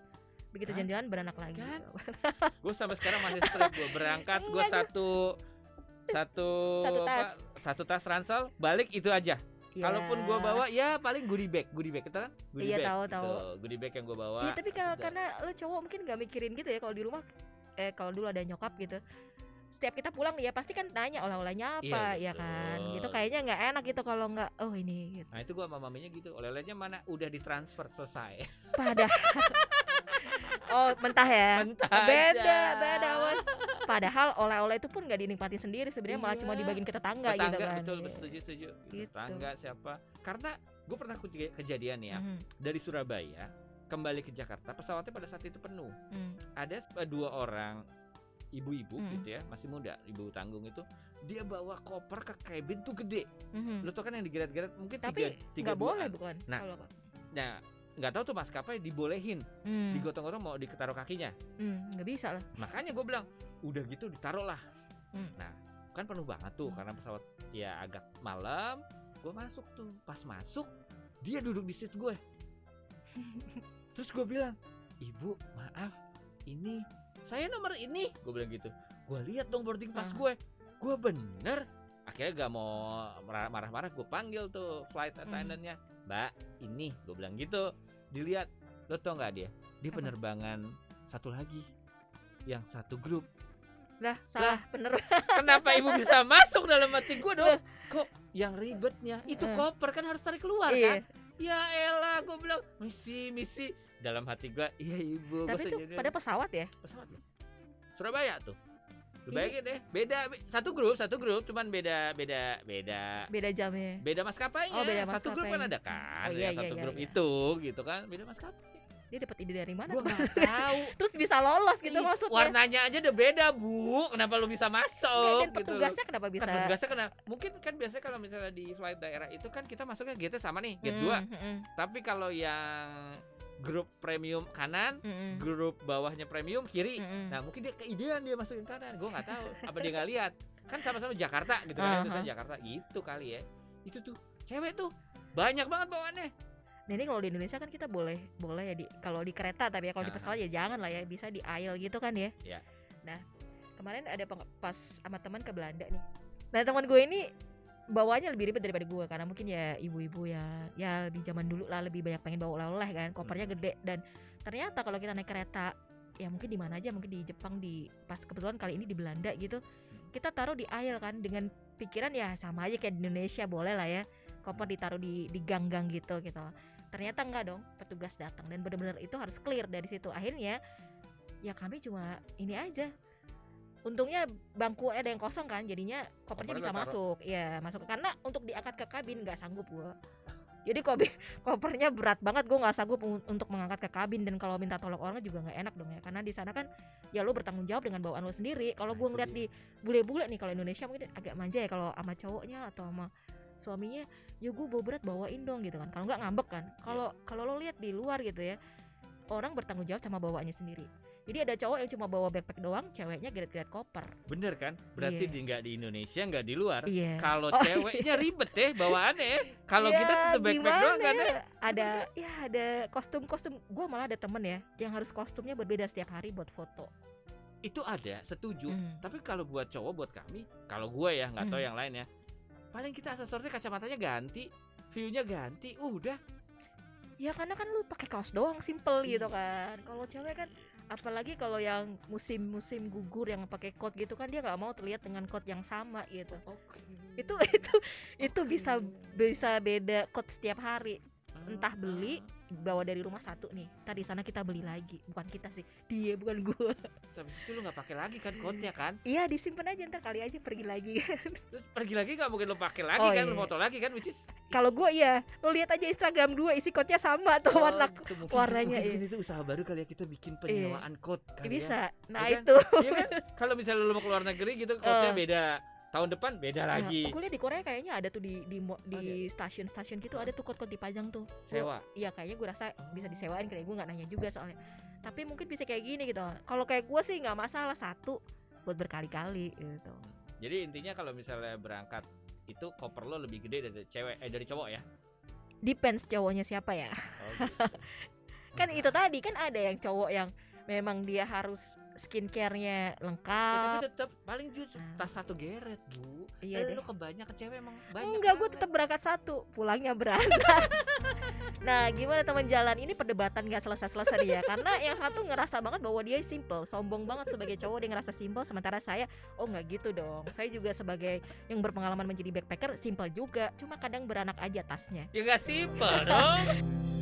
begitu 0.50 0.70
Kan? 0.70 0.76
jalan-jalan 0.78 1.06
beranak 1.06 1.36
lagi 1.36 1.58
Kan? 1.58 1.80
gue 2.62 2.72
sampai 2.72 2.96
sekarang 2.96 3.20
masih 3.20 3.40
stress 3.42 3.70
gue 3.70 3.88
berangkat 3.90 4.40
gue 4.42 4.52
Enggak, 4.58 4.70
satu 4.70 5.10
satu 6.06 6.50
Satu 6.80 6.96
apa 6.96 7.04
tas. 7.06 7.30
satu 7.58 7.82
tas 7.84 8.02
ransel 8.02 8.42
balik 8.56 8.88
itu 8.88 9.08
aja. 9.08 9.36
Ya. 9.70 9.84
Kalaupun 9.84 10.18
gue 10.20 10.36
bawa 10.38 10.64
ya 10.66 10.96
paling 10.96 11.22
goodie 11.22 11.46
bag, 11.46 11.68
goodie 11.70 11.92
bag 11.92 12.02
itu 12.02 12.16
kan? 12.16 12.32
Goodie 12.50 12.66
Iya, 12.66 12.76
bag. 12.76 12.86
tahu, 12.88 13.00
gitu. 13.00 13.12
tahu. 13.12 13.30
Goodie 13.58 13.78
bag 13.78 13.92
yang 13.92 14.04
gue 14.04 14.18
bawa. 14.18 14.40
Iya 14.40 14.52
tapi 14.52 14.70
kalau 14.72 14.90
udah. 14.90 15.02
karena 15.04 15.22
lo 15.38 15.50
cowok 15.52 15.78
mungkin 15.80 16.00
nggak 16.02 16.18
mikirin 16.18 16.52
gitu 16.54 16.68
ya 16.68 16.78
kalau 16.78 16.94
di 16.94 17.02
rumah 17.02 17.22
eh 17.76 17.92
kalau 17.92 18.10
dulu 18.10 18.26
ada 18.26 18.40
nyokap 18.40 18.72
gitu 18.76 18.98
setiap 19.70 19.94
kita 19.94 20.10
pulang 20.10 20.34
ya 20.34 20.50
pasti 20.50 20.74
kan 20.74 20.90
tanya 20.90 21.22
oleh-olehnya 21.22 21.78
apa 21.78 22.18
Iya, 22.18 22.24
ya 22.24 22.32
kan 22.34 22.78
gitu 22.90 23.06
kayaknya 23.06 23.38
nggak 23.44 23.60
enak 23.68 23.82
gitu 23.86 24.00
kalau 24.02 24.26
nggak 24.26 24.50
oh 24.58 24.72
ini 24.72 24.98
gitu 25.14 25.30
Nah 25.30 25.38
itu 25.38 25.52
gue 25.52 25.62
sama 25.62 25.78
maminya 25.78 26.08
gitu, 26.08 26.34
oleh-olehnya 26.34 26.74
mana 26.74 26.98
udah 27.04 27.28
ditransfer 27.28 27.86
selesai. 27.88 28.42
padahal 28.74 29.14
oh 30.70 30.88
mentah 30.98 31.26
ya 31.26 31.52
Mentah 31.60 31.88
beda 31.88 32.40
aja. 32.40 32.58
beda 32.76 33.08
Mas. 33.16 33.38
padahal 33.84 34.28
oleh-oleh 34.36 34.76
itu 34.76 34.86
pun 34.86 35.02
nggak 35.02 35.20
dinikmati 35.20 35.56
sendiri 35.56 35.88
sebenarnya 35.88 36.18
malah 36.18 36.34
Iya. 36.34 36.42
cuma 36.42 36.52
dibagiin 36.54 36.82
ke 36.82 36.92
tetangga, 36.92 37.30
gitu 37.30 37.40
Tetangga, 37.50 37.66
kan 37.66 37.78
betul, 37.78 37.96
Iya. 37.98 38.10
setuju, 38.10 38.36
setuju. 38.38 38.68
Gitu. 38.88 39.08
Tetangga 39.08 39.50
siapa? 39.54 39.92
Karena 40.20 40.50
gue 40.58 40.96
pernah 40.96 41.16
keja- 41.16 41.52
kejadian 41.54 42.00
ya 42.00 42.18
Mhm, 42.18 42.36
dari 42.56 42.78
Surabaya 42.78 43.44
kembali 43.86 44.20
ke 44.20 44.30
Jakarta 44.30 44.70
pesawatnya 44.70 45.10
pada 45.10 45.26
saat 45.26 45.42
itu 45.42 45.56
penuh. 45.56 45.88
mhm. 46.10 46.32
Ada 46.54 46.76
dua 47.04 47.28
orang 47.34 47.80
ibu-ibu 48.50 48.96
Hmm. 48.96 49.12
gitu 49.14 49.28
ya 49.30 49.40
masih 49.46 49.68
muda 49.68 50.00
ibu 50.04 50.28
tanggung 50.30 50.64
itu 50.64 50.80
dia 51.20 51.42
bawa 51.42 51.76
koper 51.78 52.24
ke 52.24 52.34
cabin 52.38 52.80
tuh 52.80 52.96
gede 52.96 53.28
Mhm. 53.52 53.82
lu 53.82 53.90
tau 53.90 54.00
kan 54.00 54.10
yang 54.10 54.24
digeret-geret 54.24 54.72
mungkin 54.74 54.96
tapi 54.98 55.36
tiga, 55.52 55.72
boleh 55.74 56.08
bukan 56.08 56.32
Nah, 56.46 56.60
kalau 56.62 56.76
nah 57.30 57.60
nggak 57.98 58.12
tahu 58.12 58.22
tuh 58.24 58.36
maskapai 58.36 58.78
dibolehin. 58.78 59.42
Hmm, 59.62 59.90
digotong-gotong 59.92 60.38
mau 60.40 60.54
ditaruh 60.54 60.94
kakinya. 60.94 61.34
Hmm, 61.58 61.90
nggak 61.92 62.06
bisa 62.06 62.32
lah. 62.32 62.42
Makanya 62.56 62.90
gue 62.90 63.04
bilang 63.04 63.26
udah 63.60 63.82
gitu 63.84 64.06
ditaruh 64.06 64.46
lah. 64.46 64.60
Hmm. 65.08 65.28
nah 65.34 65.48
kan 65.90 66.04
penuh 66.04 66.22
banget 66.22 66.52
tuh 66.54 66.68
Hmm. 66.70 66.76
karena 66.78 66.92
pesawat 66.94 67.22
ya 67.50 67.80
agak 67.80 68.04
malam 68.20 68.78
gue 69.18 69.32
masuk 69.32 69.66
tuh. 69.74 69.90
Pas 70.04 70.20
masuk 70.22 70.68
dia 71.18 71.40
duduk 71.40 71.64
di 71.64 71.74
seat 71.74 71.90
gue 71.92 72.14
terus 73.94 74.08
gue 74.08 74.22
bilang 74.22 74.54
ibu 74.98 75.34
maaf 75.54 75.90
ini 76.44 76.78
saya 77.24 77.44
nomor 77.46 77.74
ini. 77.74 78.08
Gue 78.22 78.32
bilang 78.32 78.48
gitu. 78.48 78.70
Gue 79.04 79.20
lihat 79.26 79.48
dong 79.48 79.64
boarding 79.64 79.90
pass 79.90 80.12
Ah. 80.12 80.16
gue 80.16 80.32
gue 80.78 80.94
bener. 80.96 81.66
Akhirnya 82.04 82.46
gak 82.46 82.50
mau 82.50 83.04
marah- 83.20 83.50
marah-marah 83.50 83.90
gue 83.90 84.06
panggil 84.06 84.48
tuh 84.48 84.88
flight 84.88 85.12
Hmm. 85.12 85.24
attendantnya 85.24 85.74
mbak 86.04 86.30
ini. 86.62 86.94
Gue 87.04 87.14
bilang 87.16 87.34
gitu 87.34 87.68
dilihat 88.12 88.48
lo 88.88 88.96
tau 88.96 89.16
nggak 89.16 89.32
dia? 89.34 89.48
Apa? 89.78 89.94
penerbangan 89.94 90.58
satu 91.06 91.30
lagi 91.30 91.62
yang 92.44 92.64
satu 92.66 92.98
grup. 92.98 93.24
Lah 93.98 94.14
salah 94.30 94.58
bener 94.70 94.94
kenapa 95.40 95.74
ibu 95.74 95.90
bisa 95.98 96.22
masuk 96.22 96.66
dalam 96.66 96.90
hati 96.94 97.18
gue 97.18 97.34
dong? 97.34 97.58
Kok 97.90 98.06
yang 98.34 98.54
ribetnya? 98.54 99.22
Itu 99.24 99.46
Eh. 99.46 99.54
koper 99.56 99.90
kan 99.94 100.04
harus 100.06 100.22
tarik 100.22 100.42
keluar 100.42 100.70
iya. 100.74 100.98
kan? 100.98 101.02
Ya 101.38 101.58
elah 101.70 102.18
gue 102.26 102.36
bilang 102.38 102.62
misi 102.82 103.30
misi. 103.30 103.70
Dalam 103.98 104.22
hati 104.30 104.54
gue 104.54 104.66
iya 104.78 104.98
ibu 104.98 105.42
Tapi 105.46 105.62
itu 105.66 105.78
pada 105.98 106.10
pesawat 106.14 106.50
ya? 106.54 106.66
pesawat 106.82 107.06
loh. 107.10 107.22
Surabaya 107.98 108.38
tuh 108.42 108.67
Bayangin 109.30 109.62
deh 109.62 109.78
beda 109.88 110.18
be- 110.26 110.42
satu 110.44 110.70
grup 110.70 110.94
satu 110.94 111.16
grup 111.16 111.42
cuman 111.42 111.66
beda 111.66 112.12
beda 112.12 112.42
beda 112.62 113.02
Beda 113.26 113.48
jamnya. 113.50 113.98
beda 113.98 114.20
maskapainya 114.22 114.74
Oh, 114.74 114.82
beda 114.82 115.02
satu 115.10 115.28
grup 115.30 115.44
kan 115.44 115.58
maskapai. 115.58 115.68
ada 115.68 115.78
kan 115.80 116.26
Oh, 116.26 116.32
iya, 116.32 116.48
iya, 116.48 116.50
satu 116.54 116.64
iya, 116.70 116.82
grup 116.82 116.94
iya. 116.94 117.04
itu 117.04 117.30
gitu 117.62 117.80
kan 117.82 118.00
beda 118.04 118.24
maskapai 118.24 118.66
Dia 119.08 119.18
dapat 119.18 119.40
ide 119.40 119.52
dari 119.54 119.72
mana? 119.72 119.88
tuh? 119.90 120.04
nggak 120.04 120.36
tahu 120.36 120.78
Terus 121.00 121.12
bisa 121.16 121.36
lolos 121.38 121.78
gitu 121.78 121.94
Ih, 121.94 122.04
maksudnya. 122.04 122.34
warnanya 122.34 122.80
aja 122.84 122.96
udah 122.98 123.14
beda 123.16 123.46
bu 123.50 124.04
kenapa 124.06 124.36
lu 124.36 124.44
bisa 124.46 124.66
Nggak, 124.66 124.84
masuk 124.84 125.24
dan 125.34 125.48
gitu 125.48 125.56
petugasnya 125.56 126.04
kenapa 126.04 126.26
bisa? 126.28 126.42
Kan 126.42 126.52
petugasnya 126.54 126.88
kena 126.88 127.04
mungkin 127.24 127.50
kan 127.56 127.74
biasanya 127.74 128.02
kalau 128.02 128.18
misalnya 128.18 128.50
di 128.50 128.66
flight 128.70 128.98
daerah 128.98 129.28
itu 129.28 129.48
kan 129.48 129.64
kita 129.64 129.82
masuknya 129.82 130.12
gate 130.14 130.36
sama 130.36 130.60
nih 130.60 130.76
gate 130.78 131.00
Hmm, 131.00 131.24
2 131.24 131.40
hmm, 131.40 131.56
tapi 131.74 131.98
kalau 132.00 132.28
yang 132.28 133.16
grup 133.58 133.88
premium 133.98 134.46
kanan 134.54 135.02
hmm, 135.02 135.10
hmm, 135.10 135.32
grup 135.42 135.76
bawahnya 135.82 136.24
premium 136.24 136.64
kiri 136.66 137.02
hmm, 137.02 137.08
hmm. 137.08 137.26
nah 137.30 137.40
mungkin 137.42 137.60
dia 137.66 137.74
keidean 137.74 138.20
dia 138.22 138.34
masukin 138.38 138.66
kanan 138.66 138.94
gue 138.94 139.08
nggak 139.08 139.26
tahu 139.26 139.46
apa 139.66 139.76
dia 139.82 139.90
nggak 139.94 140.08
lihat 140.08 140.32
kan 140.68 140.78
sama-sama 140.84 141.12
Jakarta 141.16 141.64
gitu 141.66 141.78
kan 141.80 141.88
Aha. 141.88 141.98
tulisannya 142.04 142.28
Jakarta 142.28 142.54
gitu 142.62 143.00
kali 143.02 143.26
ya 143.38 143.40
itu 143.82 143.98
tuh 144.04 144.16
cewek 144.46 144.76
tuh 144.76 144.90
banyak 145.34 145.66
banget 145.66 145.88
bawaannya 145.90 146.28
Nah 146.88 146.96
ini 146.96 147.04
kalau 147.04 147.20
di 147.20 147.28
Indonesia 147.28 147.60
kan 147.60 147.68
kita 147.68 147.84
boleh 147.84 148.16
boleh 148.40 148.72
ya 148.72 148.74
di 148.74 148.88
kalau 149.04 149.20
di 149.20 149.36
kereta 149.36 149.68
tapi 149.68 149.88
ya 149.88 149.92
kalau 149.92 150.08
di 150.08 150.12
Nah. 150.12 150.16
pesawat 150.16 150.40
ya 150.40 150.48
jangan 150.48 150.80
lah 150.80 150.88
ya 150.88 151.04
bisa 151.04 151.28
di 151.28 151.44
aisle 151.44 151.76
gitu 151.76 152.00
kan 152.00 152.16
ya. 152.16 152.32
Iya. 152.40 152.64
Nah 153.04 153.20
kemarin 153.76 154.08
ada 154.08 154.24
pas 154.56 154.72
sama 155.04 155.20
teman 155.20 155.44
ke 155.44 155.52
Belanda 155.52 155.84
nih. 155.84 156.02
Nah 156.48 156.60
teman 156.64 156.88
gue 156.88 157.00
ini 157.04 157.28
bawanya 157.88 158.28
lebih 158.28 158.52
ribet 158.52 158.60
daripada 158.60 158.84
gue 158.84 159.04
karena 159.08 159.24
mungkin 159.24 159.48
ya 159.48 159.80
ibu-ibu 159.80 160.28
ya 160.28 160.44
ya 160.76 161.08
lebih 161.08 161.24
zaman 161.24 161.48
dulu 161.48 161.64
lah 161.64 161.80
lebih 161.80 162.04
banyak 162.04 162.20
pengen 162.20 162.40
bawa 162.44 162.60
oleh-oleh 162.60 162.88
kan 162.92 163.08
kopernya 163.16 163.48
Hmm. 163.48 163.54
gede. 163.56 163.72
Dan 163.80 163.98
ternyata 164.44 164.84
kalau 164.84 165.00
kita 165.00 165.16
naik 165.16 165.28
kereta 165.28 165.72
ya 166.20 166.28
mungkin 166.28 166.48
di 166.50 166.58
mana 166.58 166.76
aja 166.76 166.92
mungkin 166.92 167.08
di 167.08 167.20
Jepang 167.24 167.56
di 167.56 167.88
pas 168.04 168.20
kebetulan 168.20 168.60
kali 168.60 168.76
ini 168.76 168.84
di 168.84 168.92
Belanda 168.92 169.30
gitu 169.38 169.62
kita 170.10 170.34
taruh 170.34 170.56
di 170.56 170.66
aisle 170.68 170.98
kan 170.98 171.20
dengan 171.20 171.46
pikiran 171.78 172.10
ya 172.10 172.34
sama 172.40 172.66
aja 172.66 172.80
kayak 172.80 172.96
di 172.96 173.00
Indonesia 173.06 173.44
boleh 173.46 173.72
lah 173.76 173.88
ya 173.88 174.02
koper 174.42 174.66
ditaruh 174.66 175.00
di 175.00 175.28
di 175.28 175.40
gang-gang 175.44 175.88
gitu 175.88 176.20
gitu. 176.20 176.42
Ternyata 176.88 177.20
enggak 177.24 177.44
dong 177.52 177.60
petugas 177.76 178.16
datang 178.16 178.48
dan 178.48 178.64
benar-benar 178.64 178.96
itu 179.00 179.14
harus 179.20 179.36
clear 179.40 179.68
dari 179.68 179.88
situ. 179.88 180.08
Akhirnya 180.08 180.60
ya 181.44 181.52
kami 181.54 181.78
cuma 181.78 182.18
ini 182.40 182.56
aja 182.56 182.88
untungnya 183.86 184.26
bangku 184.54 184.90
ada 184.90 185.06
yang 185.06 185.20
kosong 185.20 185.46
kan 185.46 185.62
jadinya 185.64 186.02
kopernya 186.26 186.54
Kopernya 186.54 186.54
bisa 186.58 186.70
taruh. 186.70 186.82
masuk. 186.82 187.16
Ya 187.22 187.46
masuk. 187.62 187.80
Karena 187.86 188.10
untuk 188.26 188.42
diangkat 188.42 188.74
ke 188.74 188.86
kabin 188.90 189.22
nggak 189.22 189.38
sanggup 189.38 189.66
gua. 189.70 189.94
Jadi 190.66 190.80
kopi 190.84 191.06
kopernya 191.46 191.88
berat 191.88 192.18
banget 192.20 192.44
gue 192.44 192.58
nggak 192.58 192.76
sanggup 192.76 193.00
un- 193.00 193.24
untuk 193.24 193.48
mengangkat 193.48 193.86
ke 193.86 193.90
kabin. 193.90 194.26
Dan 194.26 194.36
kalau 194.36 194.58
minta 194.58 194.76
tolong 194.76 194.98
orang 195.00 195.22
juga 195.22 195.40
nggak 195.46 195.56
enak 195.56 195.74
dong 195.78 195.90
ya. 195.94 196.00
Karena 196.02 196.20
di 196.20 196.32
sana 196.34 196.50
kan 196.52 196.66
ya 197.14 197.22
lo 197.22 197.30
bertanggung 197.32 197.64
jawab 197.64 197.86
dengan 197.86 198.02
bawaan 198.02 198.26
lo 198.26 198.34
sendiri. 198.34 198.74
Kalau 198.74 198.92
Nah, 198.92 198.98
gue 198.98 199.06
itu 199.08 199.12
ngeliat 199.14 199.30
di 199.32 199.44
bule-bule 199.80 200.24
nih 200.26 200.38
kalau 200.42 200.52
Indonesia 200.52 200.84
mungkin 200.90 201.08
agak 201.14 201.34
manja 201.38 201.58
ya 201.62 201.68
kalau 201.70 201.94
sama 201.94 202.12
cowoknya 202.18 202.58
atau 202.74 202.84
sama 202.90 203.06
suaminya 203.58 204.04
ya 204.38 204.50
gue 204.54 204.66
bawa 204.70 204.82
berat 204.86 205.02
bawain 205.02 205.40
dong 205.46 205.62
gitu 205.64 205.78
kan. 205.78 205.88
Kalau 205.94 206.04
nggak 206.04 206.20
ngambek 206.20 206.48
kan. 206.50 206.64
Kalau 206.82 207.14
kalau 207.24 207.42
lo 207.48 207.54
lihat 207.62 207.78
di 207.80 207.94
luar 207.94 208.20
gitu 208.20 208.42
ya 208.42 208.58
orang 209.28 209.52
bertanggung 209.52 209.84
jawab 209.84 210.00
sama 210.00 210.16
bawaannya 210.16 210.56
sendiri 210.56 210.88
jadi 211.28 211.44
ada 211.44 211.54
cowok 211.54 211.76
yang 211.76 211.90
cuma 211.92 212.06
bawa 212.08 212.32
backpack 212.32 212.56
doang 212.56 212.88
ceweknya 212.88 213.28
geret-geret 213.28 213.68
koper. 213.68 214.08
Bener 214.24 214.56
kan? 214.56 214.72
Berarti 214.96 215.22
Iya. 215.22 215.30
di 215.30 215.38
nggak 215.44 215.60
di 215.60 215.70
Indonesia 215.76 216.22
nggak 216.24 216.40
di 216.42 216.54
luar. 216.56 216.82
Iya. 216.88 217.20
Kalau 217.20 217.52
Oh, 217.54 217.60
ceweknya 217.60 218.14
ribet 218.16 218.50
deh 218.50 218.70
bawaannya 218.72 219.26
ya. 219.28 219.40
kalau 219.64 219.92
Ya, 219.92 219.98
kita 220.00 220.12
tuh 220.32 220.40
backpack 220.40 220.56
doang 220.74 220.96
gimana 220.96 221.04
kan 221.04 221.14
ya. 221.14 221.26
Ya? 221.28 221.40
ada 221.60 221.88
ya 222.16 222.30
ada 222.42 222.66
kostum-kostum. 222.88 223.60
Gue 223.68 223.84
malah 223.84 224.08
ada 224.08 224.16
temen 224.16 224.40
ya 224.40 224.58
yang 224.78 224.90
harus 224.90 225.12
kostumnya 225.12 225.52
berbeda 225.52 225.84
setiap 225.84 226.08
hari 226.10 226.32
buat 226.32 226.48
foto. 226.48 226.88
Itu 227.60 227.82
ada 227.82 228.22
setuju. 228.22 228.70
Hmm. 228.70 228.96
tapi 228.98 229.20
kalau 229.20 229.44
buat 229.44 229.68
cowok 229.68 229.92
buat 229.92 230.10
kami 230.10 230.48
kalau 230.64 230.88
gue 230.88 231.10
ya 231.12 231.28
nggak 231.28 231.46
tahu 231.46 231.60
Hmm. 231.60 231.66
yang 231.66 231.76
lain 231.76 231.92
ya. 231.92 232.06
Paling 232.68 232.92
kita 232.92 233.12
aksesorisnya 233.12 233.52
kacamatanya 233.52 233.96
ganti 233.96 234.48
viewnya 234.88 235.20
ganti 235.20 235.76
udah 235.76 236.16
ya 237.18 237.34
karena 237.34 237.58
kan 237.58 237.66
lu 237.66 237.82
pakai 237.84 238.06
kaos 238.06 238.30
doang 238.30 238.62
simple 238.62 239.02
gitu 239.04 239.26
Iya. 239.26 239.34
kan. 239.34 239.76
Kalau 239.82 240.04
cewek 240.06 240.34
kan 240.34 240.48
apalagi 240.88 241.36
kalau 241.36 241.60
yang 241.60 241.98
musim-musim 242.08 242.88
gugur 242.88 243.28
yang 243.28 243.44
pakai 243.44 243.76
coat 243.76 243.92
gitu 243.92 244.16
kan 244.16 244.30
dia 244.30 244.40
nggak 244.40 244.56
mau 244.56 244.72
terlihat 244.72 245.04
dengan 245.04 245.26
coat 245.26 245.44
yang 245.44 245.60
sama 245.60 246.06
gitu. 246.08 246.38
Oke. 246.46 246.80
Itu 247.18 247.34
itu 247.58 247.74
itu 248.16 248.40
bisa 248.46 248.78
bisa 249.12 249.58
beda 249.58 250.06
coat 250.14 250.30
setiap 250.30 250.62
hari. 250.62 251.02
Entah 251.44 251.74
beli 251.74 252.22
bawa 252.50 252.80
dari 252.80 252.98
rumah 252.98 253.18
satu 253.18 253.46
nih 253.50 253.68
tadi 253.82 254.00
sana 254.00 254.20
kita 254.20 254.40
beli 254.40 254.60
lagi 254.60 254.96
bukan 255.04 255.24
kita 255.24 255.48
sih 255.48 255.60
dia 255.84 256.14
bukan 256.14 256.40
gua 256.42 256.72
habis 257.14 257.34
itu 257.38 257.50
lu 257.50 257.60
nggak 257.60 257.76
pakai 257.76 257.94
lagi 257.94 258.16
kan 258.16 258.32
coatnya 258.34 258.70
kan 258.70 258.92
iya 259.02 259.24
disimpan 259.24 259.68
aja 259.68 259.82
ntar 259.86 260.00
kali 260.00 260.20
aja 260.20 260.38
pergi 260.38 260.64
lagi 260.64 260.96
Terus 261.50 261.64
pergi 261.70 261.94
lagi 261.94 262.10
nggak 262.14 262.26
mungkin 262.26 262.46
lu 262.46 262.56
pakai 262.56 262.82
lagi 262.82 263.00
Oh, 263.00 263.10
kan 263.10 263.20
iya. 263.20 263.28
lu 263.28 263.36
foto 263.36 263.54
lagi 263.54 263.76
kan 263.76 263.90
which 263.92 264.08
is 264.08 264.18
kalau 264.46 264.70
gua 264.70 264.88
iya 264.88 265.20
lo 265.38 265.50
lihat 265.50 265.68
aja 265.70 265.84
Instagram 265.84 266.32
dua 266.32 266.52
isi 266.52 266.70
coatnya 266.70 266.96
sama 266.96 267.36
tuh 267.38 267.52
Oh, 267.52 267.60
warna 267.60 267.84
itu 267.86 268.14
mungkin- 268.14 268.32
warnanya, 268.32 268.78
mungkin, 268.78 268.96
iya. 268.96 269.06
itu 269.06 269.16
usaha 269.18 269.40
baru 269.40 269.60
kali 269.62 269.78
ya 269.78 269.86
kita 269.86 270.04
bikin 270.04 270.32
penyewaan 270.36 270.96
coat 270.96 271.20
Ya 271.20 271.32
kali 271.34 271.44
ya. 271.44 271.50
bisa 271.50 271.78
nah 272.06 272.20
Iya 272.22 272.30
kan? 272.30 272.42
itu 272.42 272.56
Iya 272.78 272.90
kan? 272.94 273.08
Kalau 273.36 273.52
misalnya 273.54 273.82
lu 273.82 273.92
mau 273.92 274.00
keluar 274.00 274.22
negeri 274.22 274.52
gitu 274.56 274.72
coatnya 274.80 275.10
Eh. 275.10 275.16
beda. 275.16 275.44
Tahun 275.88 276.08
depan 276.12 276.36
beda 276.36 276.68
lagi. 276.68 277.08
Aku 277.08 277.16
lihat 277.16 277.32
di 277.32 277.40
Korea 277.40 277.64
kayaknya 277.64 277.96
ada 277.96 278.12
tuh 278.12 278.20
di 278.20 278.44
di 278.44 278.60
di 278.92 279.24
stasiun-stasiun 279.32 280.04
gitu 280.04 280.20
ada 280.20 280.28
tuh 280.36 280.44
kot-kot 280.44 280.68
dipajang 280.68 281.08
tuh. 281.08 281.24
Sewa. 281.48 281.80
Iya 281.96 282.12
kayaknya 282.12 282.36
gue 282.36 282.48
rasa 282.52 282.64
bisa 282.92 283.08
disewain 283.08 283.48
kayak 283.48 283.64
gue 283.64 283.74
nggak 283.74 283.88
nanya 283.88 284.04
juga 284.04 284.28
soalnya. 284.28 284.60
Tapi 285.00 285.24
mungkin 285.24 285.48
bisa 285.48 285.64
kayak 285.64 285.80
gini 285.80 286.04
gitu. 286.12 286.20
Kalau 286.44 286.68
kayak 286.68 286.84
gue 286.84 287.00
sih 287.00 287.16
nggak 287.24 287.36
masalah 287.36 287.72
satu 287.72 288.20
buat 288.68 288.76
berkali-kali 288.76 289.56
gitu. 289.56 289.94
Jadi 290.44 290.56
intinya 290.68 290.92
kalau 290.92 291.16
misalnya 291.16 291.56
berangkat 291.56 292.04
itu 292.44 292.68
koper 292.76 293.08
lo 293.08 293.16
lebih 293.24 293.48
gede 293.48 293.72
dari 293.72 293.84
cewek 293.88 294.20
eh 294.20 294.28
dari 294.28 294.44
cowok 294.44 294.68
ya. 294.68 294.80
Depends 295.64 296.04
cowoknya 296.04 296.44
siapa 296.44 296.76
ya. 296.76 296.92
Oh, 296.92 297.32
gitu. 297.48 297.64
Kan 298.58 298.68
itu 298.74 298.90
tadi 298.90 299.22
kan 299.22 299.38
ada 299.38 299.54
yang 299.54 299.78
cowok 299.78 300.10
yang 300.10 300.28
memang 300.68 301.02
dia 301.02 301.24
harus 301.24 301.72
skincare-nya 301.98 302.94
Ya, 302.94 302.94
tapi 302.94 303.02
lengkap. 303.02 303.80
tetap 303.82 304.08
paling 304.22 304.48
jujur 304.52 304.78
Nah. 304.78 304.94
tas 304.96 305.10
satu 305.10 305.34
geret, 305.34 305.82
Bu. 305.90 306.30
Iya 306.38 306.62
Eh, 306.62 306.64
deh. 306.70 306.74
lu 306.78 306.82
kebanyakan 306.84 307.34
cewek 307.34 307.56
emang 307.58 307.74
banyak. 307.90 308.14
Enggak, 308.14 308.34
gue 308.38 308.48
tetap 308.52 308.70
berangkat 308.70 309.00
satu, 309.02 309.42
pulangnya 309.50 309.90
berangkat. 309.92 310.70
nah, 311.66 311.90
gimana 311.90 312.22
teman 312.22 312.46
jalan 312.46 312.78
ini 312.78 312.94
perdebatan 312.94 313.50
gak 313.50 313.66
selesai-selesai 313.66 314.22
ya? 314.22 314.40
Karena 314.42 314.78
yang 314.78 314.94
satu 314.94 315.26
ngerasa 315.26 315.58
banget 315.58 315.80
bahwa 315.82 316.00
dia 316.00 316.22
simple, 316.22 316.62
sombong 316.62 317.02
banget 317.02 317.34
sebagai 317.34 317.58
cowok 317.58 317.78
dia 317.80 317.90
ngerasa 317.90 318.12
simple, 318.14 318.46
sementara 318.46 318.78
saya, 318.78 319.10
oh 319.34 319.50
nggak 319.50 319.64
gitu 319.68 319.90
dong. 319.90 320.22
Saya 320.30 320.46
juga 320.48 320.70
sebagai 320.70 321.18
yang 321.48 321.58
berpengalaman 321.58 322.06
menjadi 322.06 322.30
backpacker, 322.32 322.78
simple 322.78 323.10
juga, 323.10 323.50
cuma 323.56 323.74
kadang 323.74 324.06
beranak 324.06 324.38
aja 324.38 324.62
tasnya. 324.62 325.10
Ya 325.10 325.26
gak 325.26 325.42
simpel 325.42 326.06
dong. 326.06 326.46